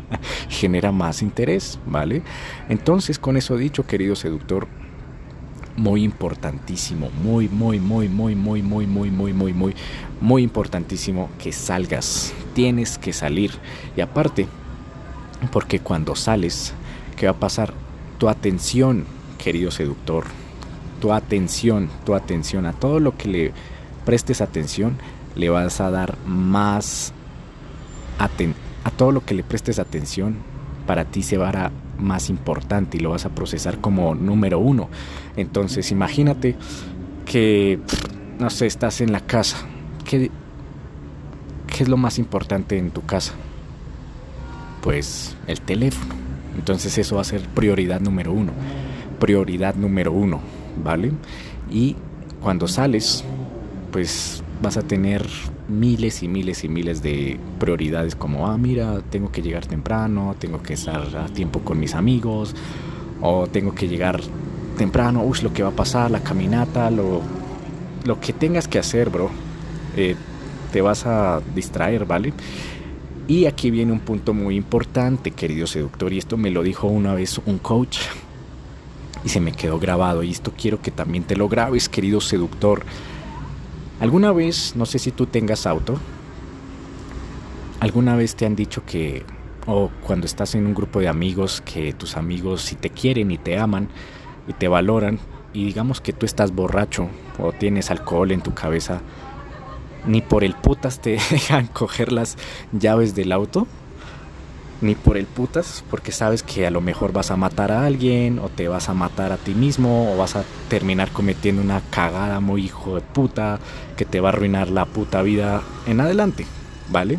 Genera 0.48 0.92
más 0.92 1.22
interés, 1.22 1.78
¿vale? 1.86 2.22
Entonces, 2.68 3.18
con 3.18 3.36
eso 3.36 3.56
dicho, 3.56 3.86
querido 3.86 4.16
seductor, 4.16 4.66
muy 5.76 6.02
importantísimo, 6.02 7.10
muy, 7.22 7.48
muy, 7.48 7.78
muy, 7.78 8.08
muy, 8.08 8.34
muy, 8.34 8.62
muy, 8.62 8.86
muy, 8.86 9.10
muy, 9.10 9.32
muy, 9.32 9.52
muy, 9.52 9.74
muy 10.20 10.42
importantísimo 10.42 11.30
que 11.38 11.52
salgas. 11.52 12.32
Tienes 12.54 12.98
que 12.98 13.12
salir. 13.12 13.52
Y 13.96 14.00
aparte, 14.00 14.46
porque 15.52 15.80
cuando 15.80 16.16
sales, 16.16 16.72
¿qué 17.16 17.26
va 17.26 17.32
a 17.32 17.40
pasar? 17.40 17.74
Tu 18.18 18.28
atención, 18.28 19.04
querido 19.38 19.70
seductor, 19.70 20.24
tu 21.00 21.12
atención, 21.12 21.90
tu 22.04 22.14
atención 22.14 22.66
a 22.66 22.72
todo 22.72 23.00
lo 23.00 23.16
que 23.16 23.28
le 23.28 23.52
prestes 24.04 24.40
atención, 24.40 24.96
le 25.34 25.50
vas 25.50 25.80
a 25.80 25.90
dar 25.90 26.16
más 26.26 27.12
a 28.18 28.90
todo 28.90 29.12
lo 29.12 29.24
que 29.24 29.34
le 29.34 29.42
prestes 29.42 29.78
atención, 29.78 30.36
para 30.86 31.04
ti 31.04 31.22
se 31.22 31.36
va 31.36 31.50
a 31.50 31.70
más 31.98 32.30
importante 32.30 32.96
y 32.96 33.00
lo 33.00 33.10
vas 33.10 33.24
a 33.26 33.30
procesar 33.30 33.80
como 33.80 34.14
número 34.14 34.58
uno. 34.58 34.88
Entonces 35.36 35.90
imagínate 35.90 36.56
que, 37.24 37.80
no 38.38 38.50
sé, 38.50 38.66
estás 38.66 39.00
en 39.00 39.12
la 39.12 39.20
casa. 39.20 39.58
¿Qué, 40.04 40.30
¿Qué 41.66 41.82
es 41.82 41.88
lo 41.88 41.96
más 41.96 42.18
importante 42.18 42.78
en 42.78 42.90
tu 42.90 43.02
casa? 43.02 43.34
Pues 44.82 45.36
el 45.46 45.60
teléfono. 45.60 46.14
Entonces 46.56 46.96
eso 46.98 47.16
va 47.16 47.22
a 47.22 47.24
ser 47.24 47.42
prioridad 47.42 48.00
número 48.00 48.32
uno. 48.32 48.52
Prioridad 49.18 49.74
número 49.74 50.12
uno, 50.12 50.40
¿vale? 50.82 51.12
Y 51.70 51.96
cuando 52.40 52.68
sales, 52.68 53.24
pues 53.90 54.42
vas 54.62 54.76
a 54.76 54.82
tener 54.82 55.26
miles 55.68 56.22
y 56.22 56.28
miles 56.28 56.64
y 56.64 56.68
miles 56.68 57.02
de 57.02 57.38
prioridades 57.58 58.14
como, 58.14 58.46
ah, 58.46 58.56
mira, 58.56 59.00
tengo 59.10 59.32
que 59.32 59.42
llegar 59.42 59.66
temprano, 59.66 60.36
tengo 60.38 60.62
que 60.62 60.74
estar 60.74 61.16
a 61.16 61.26
tiempo 61.26 61.60
con 61.60 61.78
mis 61.78 61.94
amigos, 61.94 62.54
o 63.20 63.46
tengo 63.46 63.74
que 63.74 63.88
llegar 63.88 64.20
temprano, 64.76 65.22
uy, 65.22 65.38
lo 65.42 65.52
que 65.52 65.62
va 65.62 65.70
a 65.70 65.76
pasar, 65.76 66.10
la 66.10 66.20
caminata, 66.20 66.90
lo, 66.90 67.22
lo 68.04 68.20
que 68.20 68.32
tengas 68.32 68.68
que 68.68 68.78
hacer, 68.78 69.10
bro, 69.10 69.30
eh, 69.96 70.14
te 70.72 70.80
vas 70.80 71.06
a 71.06 71.40
distraer, 71.54 72.04
¿vale? 72.04 72.32
Y 73.28 73.46
aquí 73.46 73.70
viene 73.70 73.92
un 73.92 74.00
punto 74.00 74.34
muy 74.34 74.56
importante, 74.56 75.32
querido 75.32 75.66
seductor, 75.66 76.12
y 76.12 76.18
esto 76.18 76.36
me 76.36 76.50
lo 76.50 76.62
dijo 76.62 76.86
una 76.86 77.14
vez 77.14 77.40
un 77.44 77.58
coach, 77.58 77.98
y 79.24 79.28
se 79.28 79.40
me 79.40 79.52
quedó 79.52 79.80
grabado, 79.80 80.22
y 80.22 80.30
esto 80.30 80.52
quiero 80.56 80.80
que 80.80 80.92
también 80.92 81.24
te 81.24 81.34
lo 81.34 81.48
grabes, 81.48 81.88
querido 81.88 82.20
seductor. 82.20 82.84
¿Alguna 83.98 84.30
vez, 84.30 84.74
no 84.76 84.84
sé 84.84 84.98
si 84.98 85.10
tú 85.10 85.24
tengas 85.24 85.66
auto, 85.66 85.98
alguna 87.80 88.14
vez 88.14 88.36
te 88.36 88.44
han 88.44 88.54
dicho 88.54 88.84
que, 88.84 89.24
o 89.66 89.90
cuando 90.06 90.26
estás 90.26 90.54
en 90.54 90.66
un 90.66 90.74
grupo 90.74 91.00
de 91.00 91.08
amigos, 91.08 91.62
que 91.62 91.94
tus 91.94 92.18
amigos 92.18 92.60
si 92.60 92.74
te 92.74 92.90
quieren 92.90 93.30
y 93.30 93.38
te 93.38 93.58
aman 93.58 93.88
y 94.46 94.52
te 94.52 94.68
valoran, 94.68 95.18
y 95.54 95.64
digamos 95.64 96.02
que 96.02 96.12
tú 96.12 96.26
estás 96.26 96.52
borracho 96.52 97.08
o 97.38 97.52
tienes 97.52 97.90
alcohol 97.90 98.32
en 98.32 98.42
tu 98.42 98.52
cabeza, 98.52 99.00
ni 100.06 100.20
por 100.20 100.44
el 100.44 100.54
putas 100.54 101.00
te 101.00 101.18
dejan 101.30 101.66
coger 101.66 102.12
las 102.12 102.36
llaves 102.72 103.14
del 103.14 103.32
auto? 103.32 103.66
Ni 104.80 104.94
por 104.94 105.16
el 105.16 105.26
putas, 105.26 105.84
porque 105.90 106.12
sabes 106.12 106.42
que 106.42 106.66
a 106.66 106.70
lo 106.70 106.80
mejor 106.80 107.12
vas 107.12 107.30
a 107.30 107.36
matar 107.36 107.72
a 107.72 107.86
alguien, 107.86 108.38
o 108.38 108.48
te 108.48 108.68
vas 108.68 108.88
a 108.88 108.94
matar 108.94 109.32
a 109.32 109.36
ti 109.36 109.54
mismo, 109.54 110.12
o 110.12 110.16
vas 110.16 110.36
a 110.36 110.44
terminar 110.68 111.10
cometiendo 111.10 111.62
una 111.62 111.80
cagada 111.90 112.40
muy 112.40 112.64
hijo 112.64 112.96
de 112.96 113.00
puta, 113.00 113.58
que 113.96 114.04
te 114.04 114.20
va 114.20 114.28
a 114.28 114.32
arruinar 114.32 114.68
la 114.68 114.84
puta 114.84 115.22
vida 115.22 115.62
en 115.86 116.00
adelante, 116.00 116.46
¿vale? 116.90 117.18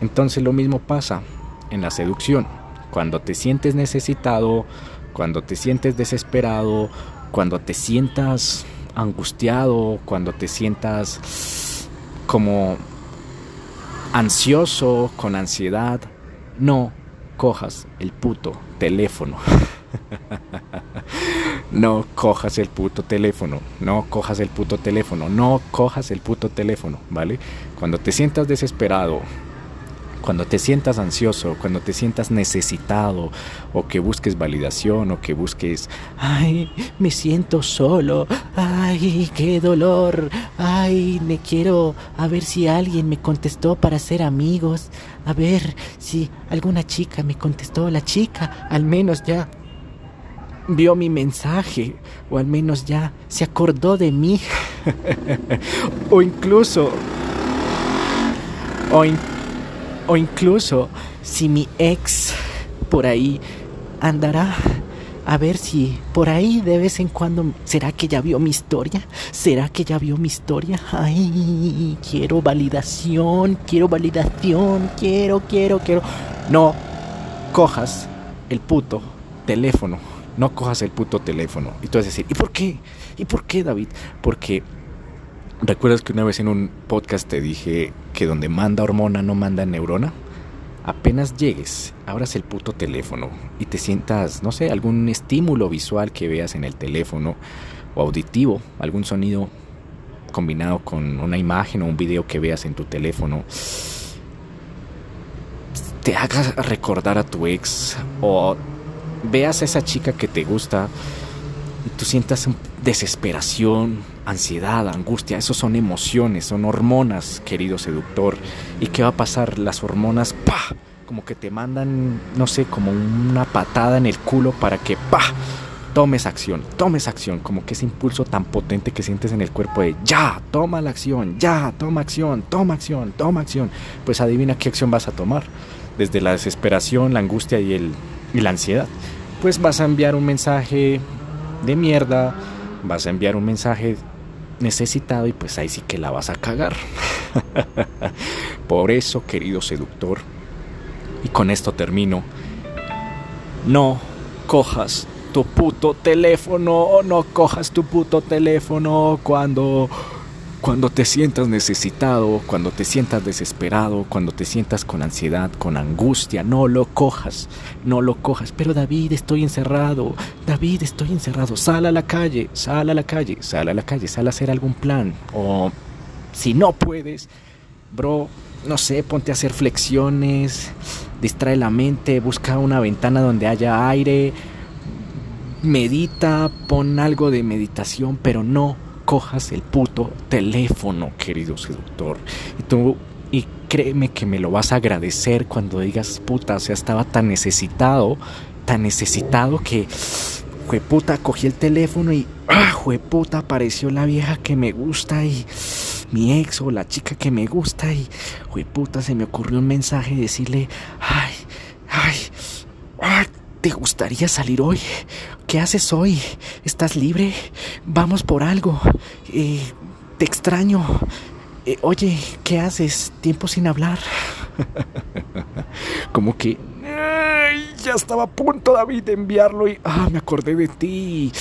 Entonces 0.00 0.42
lo 0.42 0.52
mismo 0.52 0.80
pasa 0.80 1.22
en 1.70 1.80
la 1.80 1.90
seducción. 1.90 2.46
Cuando 2.90 3.20
te 3.20 3.34
sientes 3.34 3.74
necesitado, 3.74 4.66
cuando 5.12 5.42
te 5.42 5.56
sientes 5.56 5.96
desesperado, 5.96 6.90
cuando 7.30 7.58
te 7.58 7.74
sientas 7.74 8.66
angustiado, 8.94 9.98
cuando 10.04 10.32
te 10.32 10.46
sientas 10.46 11.88
como 12.26 12.76
ansioso, 14.12 15.10
con 15.16 15.34
ansiedad, 15.34 16.00
no 16.58 16.92
cojas 17.36 17.86
el 17.98 18.12
puto 18.12 18.52
teléfono. 18.78 19.36
no 21.72 22.06
cojas 22.14 22.58
el 22.58 22.68
puto 22.68 23.02
teléfono. 23.02 23.60
No 23.80 24.06
cojas 24.08 24.40
el 24.40 24.48
puto 24.48 24.78
teléfono. 24.78 25.28
No 25.28 25.60
cojas 25.70 26.10
el 26.10 26.20
puto 26.20 26.48
teléfono, 26.48 26.98
¿vale? 27.10 27.38
Cuando 27.78 27.98
te 27.98 28.12
sientas 28.12 28.48
desesperado, 28.48 29.20
cuando 30.24 30.46
te 30.46 30.58
sientas 30.58 30.98
ansioso, 30.98 31.54
cuando 31.60 31.80
te 31.80 31.92
sientas 31.92 32.30
necesitado 32.30 33.30
o 33.74 33.86
que 33.86 33.98
busques 33.98 34.38
validación 34.38 35.10
o 35.10 35.20
que 35.20 35.34
busques, 35.34 35.90
ay, 36.16 36.72
me 36.98 37.10
siento 37.10 37.62
solo, 37.62 38.26
ay, 38.56 39.30
qué 39.34 39.60
dolor, 39.60 40.30
ay, 40.56 41.20
me 41.26 41.36
quiero 41.36 41.94
a 42.16 42.26
ver 42.26 42.42
si 42.42 42.66
alguien 42.66 43.06
me 43.06 43.18
contestó 43.18 43.76
para 43.76 43.98
ser 43.98 44.22
amigos, 44.22 44.88
a 45.26 45.34
ver 45.34 45.76
si 45.98 46.30
alguna 46.48 46.84
chica 46.86 47.22
me 47.22 47.34
contestó, 47.34 47.90
la 47.90 48.02
chica 48.02 48.66
al 48.70 48.82
menos 48.82 49.22
ya 49.24 49.50
vio 50.68 50.94
mi 50.94 51.10
mensaje 51.10 51.96
o 52.30 52.38
al 52.38 52.46
menos 52.46 52.86
ya 52.86 53.12
se 53.28 53.44
acordó 53.44 53.98
de 53.98 54.10
mí 54.10 54.40
o 56.10 56.22
incluso 56.22 56.90
o 58.90 59.04
incluso 59.04 59.33
o 60.06 60.16
incluso 60.16 60.88
si 61.22 61.48
mi 61.48 61.68
ex 61.78 62.34
por 62.90 63.06
ahí 63.06 63.40
andará 64.00 64.54
a 65.26 65.38
ver 65.38 65.56
si 65.56 65.98
por 66.12 66.28
ahí 66.28 66.60
de 66.60 66.78
vez 66.78 67.00
en 67.00 67.08
cuando 67.08 67.46
será 67.64 67.92
que 67.92 68.08
ya 68.08 68.20
vio 68.20 68.38
mi 68.38 68.50
historia, 68.50 69.00
será 69.30 69.68
que 69.68 69.84
ya 69.84 69.98
vio 69.98 70.16
mi 70.16 70.26
historia. 70.26 70.78
Ay, 70.92 71.96
quiero 72.08 72.42
validación, 72.42 73.58
quiero 73.66 73.88
validación, 73.88 74.90
quiero, 74.98 75.40
quiero, 75.48 75.78
quiero. 75.78 76.02
No 76.50 76.74
cojas 77.52 78.06
el 78.50 78.60
puto 78.60 79.00
teléfono, 79.46 79.98
no 80.36 80.54
cojas 80.54 80.82
el 80.82 80.90
puto 80.90 81.20
teléfono. 81.20 81.70
Y 81.82 81.88
tú 81.88 81.98
vas 81.98 82.04
a 82.04 82.08
decir, 82.08 82.26
¿y 82.28 82.34
por 82.34 82.50
qué? 82.50 82.78
¿Y 83.16 83.24
por 83.24 83.44
qué, 83.44 83.64
David? 83.64 83.88
Porque 84.20 84.62
¿Recuerdas 85.66 86.02
que 86.02 86.12
una 86.12 86.24
vez 86.24 86.40
en 86.40 86.48
un 86.48 86.68
podcast 86.88 87.26
te 87.26 87.40
dije 87.40 87.94
que 88.12 88.26
donde 88.26 88.50
manda 88.50 88.82
hormona 88.82 89.22
no 89.22 89.34
manda 89.34 89.64
neurona? 89.64 90.12
Apenas 90.84 91.38
llegues, 91.38 91.94
abras 92.04 92.36
el 92.36 92.42
puto 92.42 92.72
teléfono 92.72 93.30
y 93.58 93.64
te 93.64 93.78
sientas, 93.78 94.42
no 94.42 94.52
sé, 94.52 94.68
algún 94.70 95.08
estímulo 95.08 95.70
visual 95.70 96.12
que 96.12 96.28
veas 96.28 96.54
en 96.54 96.64
el 96.64 96.76
teléfono 96.76 97.34
o 97.94 98.02
auditivo, 98.02 98.60
algún 98.78 99.04
sonido 99.04 99.48
combinado 100.32 100.80
con 100.80 101.18
una 101.18 101.38
imagen 101.38 101.80
o 101.80 101.86
un 101.86 101.96
video 101.96 102.26
que 102.26 102.40
veas 102.40 102.66
en 102.66 102.74
tu 102.74 102.84
teléfono, 102.84 103.44
te 106.02 106.14
hagas 106.14 106.56
recordar 106.56 107.16
a 107.16 107.24
tu 107.24 107.46
ex 107.46 107.96
o 108.20 108.54
veas 109.22 109.62
a 109.62 109.64
esa 109.64 109.80
chica 109.80 110.12
que 110.12 110.28
te 110.28 110.44
gusta 110.44 110.88
y 111.86 111.88
tú 111.96 112.04
sientas 112.04 112.50
desesperación, 112.82 114.00
ansiedad, 114.26 114.88
angustia, 114.88 115.38
esos 115.38 115.56
son 115.56 115.76
emociones, 115.76 116.46
son 116.46 116.64
hormonas, 116.64 117.42
querido 117.44 117.78
seductor. 117.78 118.36
¿Y 118.80 118.86
qué 118.88 119.02
va 119.02 119.10
a 119.10 119.16
pasar? 119.16 119.58
Las 119.58 119.82
hormonas, 119.82 120.32
pa, 120.32 120.60
como 121.06 121.24
que 121.24 121.34
te 121.34 121.50
mandan, 121.50 122.20
no 122.36 122.46
sé, 122.46 122.64
como 122.64 122.90
una 122.90 123.44
patada 123.44 123.98
en 123.98 124.06
el 124.06 124.18
culo 124.18 124.52
para 124.52 124.78
que, 124.78 124.96
pa, 124.96 125.20
tomes 125.94 126.26
acción, 126.26 126.62
tomes 126.76 127.06
acción, 127.06 127.38
como 127.38 127.64
que 127.64 127.74
ese 127.74 127.84
impulso 127.84 128.24
tan 128.24 128.44
potente 128.44 128.90
que 128.90 129.02
sientes 129.02 129.32
en 129.32 129.40
el 129.40 129.50
cuerpo 129.50 129.82
de 129.82 129.94
ya, 130.04 130.40
toma 130.50 130.80
la 130.80 130.90
acción, 130.90 131.38
ya, 131.38 131.72
toma 131.78 132.00
acción, 132.00 132.42
toma 132.48 132.74
acción, 132.74 133.12
toma 133.16 133.40
acción. 133.42 133.70
Pues 134.04 134.20
adivina 134.20 134.58
qué 134.58 134.68
acción 134.68 134.90
vas 134.90 135.08
a 135.08 135.12
tomar. 135.12 135.44
Desde 135.96 136.20
la 136.20 136.32
desesperación, 136.32 137.14
la 137.14 137.20
angustia 137.20 137.60
y, 137.60 137.72
el, 137.72 137.92
y 138.34 138.40
la 138.40 138.50
ansiedad. 138.50 138.88
Pues 139.40 139.62
vas 139.62 139.80
a 139.80 139.84
enviar 139.84 140.16
un 140.16 140.26
mensaje 140.26 141.00
de 141.64 141.76
mierda, 141.76 142.34
vas 142.82 143.06
a 143.06 143.10
enviar 143.10 143.36
un 143.36 143.44
mensaje 143.44 143.96
necesitado 144.60 145.26
y 145.26 145.32
pues 145.32 145.58
ahí 145.58 145.68
sí 145.68 145.82
que 145.86 145.98
la 145.98 146.10
vas 146.10 146.30
a 146.30 146.34
cagar. 146.34 146.74
Por 148.68 148.90
eso, 148.90 149.24
querido 149.26 149.60
seductor, 149.60 150.18
y 151.22 151.28
con 151.28 151.50
esto 151.50 151.72
termino, 151.72 152.22
no 153.66 153.98
cojas 154.46 155.06
tu 155.32 155.44
puto 155.44 155.94
teléfono, 155.94 157.02
no 157.02 157.24
cojas 157.24 157.70
tu 157.70 157.84
puto 157.84 158.20
teléfono 158.20 159.18
cuando 159.22 159.90
Cuando 160.64 160.88
te 160.88 161.04
sientas 161.04 161.46
necesitado, 161.46 162.40
cuando 162.46 162.70
te 162.70 162.86
sientas 162.86 163.22
desesperado, 163.22 164.06
cuando 164.08 164.32
te 164.32 164.46
sientas 164.46 164.86
con 164.86 165.02
ansiedad, 165.02 165.50
con 165.58 165.76
angustia, 165.76 166.42
no 166.42 166.68
lo 166.68 166.86
cojas, 166.86 167.50
no 167.84 168.00
lo 168.00 168.14
cojas. 168.14 168.50
Pero 168.50 168.72
David, 168.72 169.12
estoy 169.12 169.42
encerrado, 169.42 170.14
David, 170.46 170.82
estoy 170.82 171.12
encerrado, 171.12 171.58
sal 171.58 171.84
a 171.84 171.92
la 171.92 172.06
calle, 172.06 172.48
sal 172.54 172.88
a 172.88 172.94
la 172.94 173.02
calle, 173.02 173.36
sal 173.40 173.68
a 173.68 173.74
la 173.74 173.82
calle, 173.82 174.08
sal 174.08 174.26
a 174.26 174.30
hacer 174.30 174.50
algún 174.50 174.72
plan. 174.72 175.12
O 175.34 175.70
si 176.32 176.54
no 176.54 176.72
puedes, 176.72 177.28
bro, 177.94 178.30
no 178.66 178.78
sé, 178.78 179.02
ponte 179.02 179.32
a 179.32 179.34
hacer 179.34 179.52
flexiones, 179.52 180.70
distrae 181.20 181.56
la 181.56 181.68
mente, 181.68 182.20
busca 182.20 182.56
una 182.56 182.80
ventana 182.80 183.20
donde 183.20 183.48
haya 183.48 183.86
aire, 183.90 184.32
medita, 185.62 186.50
pon 186.68 186.98
algo 187.00 187.30
de 187.30 187.42
meditación, 187.42 188.16
pero 188.16 188.42
no 188.42 188.82
cojas 189.14 189.52
el 189.52 189.62
puto 189.62 190.10
teléfono, 190.28 191.12
querido 191.16 191.56
seductor. 191.56 192.18
Y 192.58 192.64
tú, 192.64 192.96
y 193.30 193.46
créeme 193.68 194.08
que 194.08 194.26
me 194.26 194.40
lo 194.40 194.50
vas 194.50 194.72
a 194.72 194.76
agradecer 194.76 195.46
cuando 195.46 195.78
digas, 195.78 196.20
puta, 196.24 196.56
o 196.56 196.58
sea, 196.58 196.74
estaba 196.74 197.04
tan 197.04 197.28
necesitado, 197.28 198.18
tan 198.64 198.82
necesitado 198.82 199.60
que, 199.60 199.86
puta, 200.88 201.16
cogí 201.18 201.46
el 201.46 201.54
teléfono 201.54 202.12
y, 202.12 202.26
ah, 202.48 202.74
puta, 203.08 203.38
apareció 203.38 203.88
la 203.90 204.04
vieja 204.04 204.36
que 204.36 204.56
me 204.56 204.72
gusta 204.72 205.24
y 205.24 205.46
mi 206.10 206.40
ex 206.40 206.60
o 206.60 206.72
la 206.72 206.88
chica 206.88 207.14
que 207.14 207.30
me 207.30 207.46
gusta 207.46 207.92
y, 207.92 208.08
puta, 208.64 209.00
se 209.00 209.14
me 209.14 209.22
ocurrió 209.22 209.60
un 209.60 209.68
mensaje 209.68 210.16
decirle, 210.16 210.68
ay, 210.98 211.34
ay, 211.88 212.16
ay, 213.00 213.26
¿te 213.64 213.70
gustaría 213.70 214.28
salir 214.28 214.60
hoy? 214.60 214.78
¿Qué 215.46 215.58
haces 215.58 215.94
hoy? 215.94 216.20
¿Estás 216.64 216.96
libre? 216.96 217.32
Vamos 217.86 218.22
por 218.22 218.42
algo. 218.42 218.78
Eh, 219.32 219.58
te 220.18 220.26
extraño. 220.26 220.84
Eh, 221.64 221.78
oye, 221.80 222.18
¿qué 222.44 222.60
haces? 222.60 223.10
Tiempo 223.22 223.48
sin 223.48 223.66
hablar. 223.66 223.98
Como 226.12 226.36
que... 226.36 226.58
ya 227.82 227.94
estaba 227.94 228.24
a 228.24 228.26
punto, 228.26 228.74
David, 228.74 229.02
de 229.04 229.12
enviarlo 229.14 229.66
y... 229.66 229.78
Ah, 229.82 230.10
me 230.12 230.18
acordé 230.18 230.54
de 230.54 230.68
ti. 230.68 231.32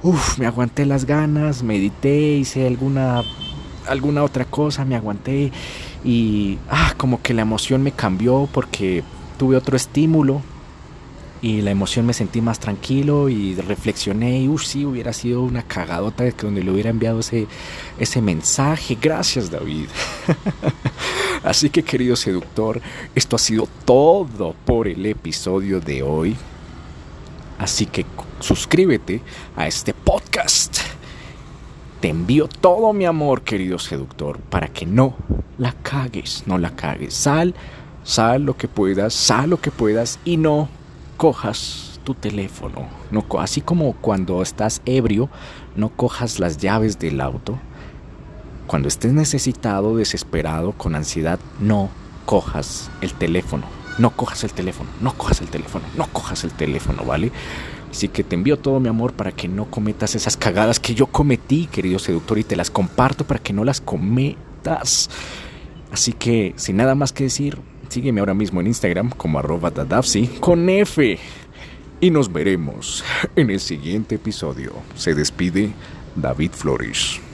Uf, 0.00 0.38
me 0.38 0.46
aguanté 0.46 0.86
las 0.86 1.06
ganas, 1.06 1.64
medité, 1.64 2.36
hice 2.36 2.68
alguna... 2.68 3.24
alguna 3.88 4.22
otra 4.22 4.44
cosa, 4.44 4.84
me 4.84 4.94
aguanté 4.94 5.50
y... 6.04 6.60
Ah, 6.70 6.94
como 6.96 7.20
que 7.20 7.34
la 7.34 7.42
emoción 7.42 7.82
me 7.82 7.90
cambió 7.90 8.48
porque 8.52 9.02
tuve 9.38 9.56
otro 9.56 9.76
estímulo 9.76 10.40
y 11.42 11.60
la 11.60 11.72
emoción 11.72 12.06
me 12.06 12.12
sentí 12.12 12.40
más 12.40 12.60
tranquilo 12.60 13.28
y 13.28 13.56
reflexioné 13.56 14.42
y 14.42 14.48
uff, 14.48 14.64
sí, 14.64 14.84
hubiera 14.84 15.12
sido 15.12 15.42
una 15.42 15.64
cagadota 15.64 16.24
donde 16.40 16.62
le 16.62 16.70
hubiera 16.70 16.90
enviado 16.90 17.18
ese, 17.18 17.48
ese 17.98 18.22
mensaje. 18.22 18.96
Gracias 19.00 19.50
David. 19.50 19.88
Así 21.42 21.68
que 21.68 21.82
querido 21.82 22.14
seductor, 22.14 22.80
esto 23.16 23.34
ha 23.34 23.40
sido 23.40 23.68
todo 23.84 24.54
por 24.64 24.86
el 24.86 25.04
episodio 25.04 25.80
de 25.80 26.04
hoy. 26.04 26.36
Así 27.58 27.86
que 27.86 28.06
suscríbete 28.38 29.20
a 29.56 29.66
este 29.66 29.94
podcast. 29.94 30.78
Te 32.00 32.08
envío 32.08 32.46
todo 32.46 32.92
mi 32.92 33.04
amor, 33.04 33.42
querido 33.42 33.80
seductor, 33.80 34.38
para 34.38 34.68
que 34.68 34.86
no 34.86 35.16
la 35.58 35.72
cagues, 35.72 36.44
no 36.46 36.56
la 36.56 36.70
cagues. 36.76 37.14
Sal, 37.14 37.54
sal 38.04 38.44
lo 38.44 38.56
que 38.56 38.68
puedas, 38.68 39.12
sal 39.12 39.50
lo 39.50 39.60
que 39.60 39.72
puedas 39.72 40.20
y 40.24 40.36
no 40.36 40.68
cojas 41.22 42.00
tu 42.02 42.14
teléfono. 42.14 42.88
No, 43.12 43.24
así 43.38 43.60
como 43.60 43.92
cuando 43.92 44.42
estás 44.42 44.82
ebrio, 44.86 45.28
no 45.76 45.90
cojas 45.90 46.40
las 46.40 46.58
llaves 46.58 46.98
del 46.98 47.20
auto. 47.20 47.60
Cuando 48.66 48.88
estés 48.88 49.12
necesitado, 49.12 49.94
desesperado, 49.94 50.72
con 50.72 50.96
ansiedad, 50.96 51.38
no 51.60 51.90
cojas 52.26 52.90
el 53.02 53.14
teléfono. 53.14 53.66
No 54.00 54.10
cojas 54.10 54.42
el 54.42 54.52
teléfono, 54.52 54.90
no 55.00 55.16
cojas 55.16 55.42
el 55.42 55.46
teléfono, 55.46 55.84
no 55.96 56.08
cojas 56.08 56.42
el 56.42 56.50
teléfono, 56.50 57.04
¿vale? 57.04 57.30
Así 57.88 58.08
que 58.08 58.24
te 58.24 58.34
envío 58.34 58.58
todo 58.58 58.80
mi 58.80 58.88
amor 58.88 59.12
para 59.12 59.30
que 59.30 59.46
no 59.46 59.66
cometas 59.66 60.16
esas 60.16 60.36
cagadas 60.36 60.80
que 60.80 60.96
yo 60.96 61.06
cometí, 61.06 61.66
querido 61.66 62.00
seductor, 62.00 62.36
y 62.40 62.42
te 62.42 62.56
las 62.56 62.68
comparto 62.68 63.24
para 63.28 63.38
que 63.38 63.52
no 63.52 63.62
las 63.62 63.80
cometas. 63.80 65.08
Así 65.92 66.14
que, 66.14 66.52
sin 66.56 66.78
nada 66.78 66.96
más 66.96 67.12
que 67.12 67.24
decir, 67.24 67.60
Sígueme 67.92 68.20
ahora 68.20 68.32
mismo 68.32 68.58
en 68.62 68.68
Instagram 68.68 69.10
como 69.10 69.38
arroba 69.38 69.70
dadafsi 69.70 70.26
con 70.40 70.66
F. 70.70 71.18
Y 72.00 72.10
nos 72.10 72.32
veremos 72.32 73.04
en 73.36 73.50
el 73.50 73.60
siguiente 73.60 74.14
episodio. 74.14 74.72
Se 74.94 75.14
despide 75.14 75.72
David 76.16 76.52
Flores. 76.52 77.20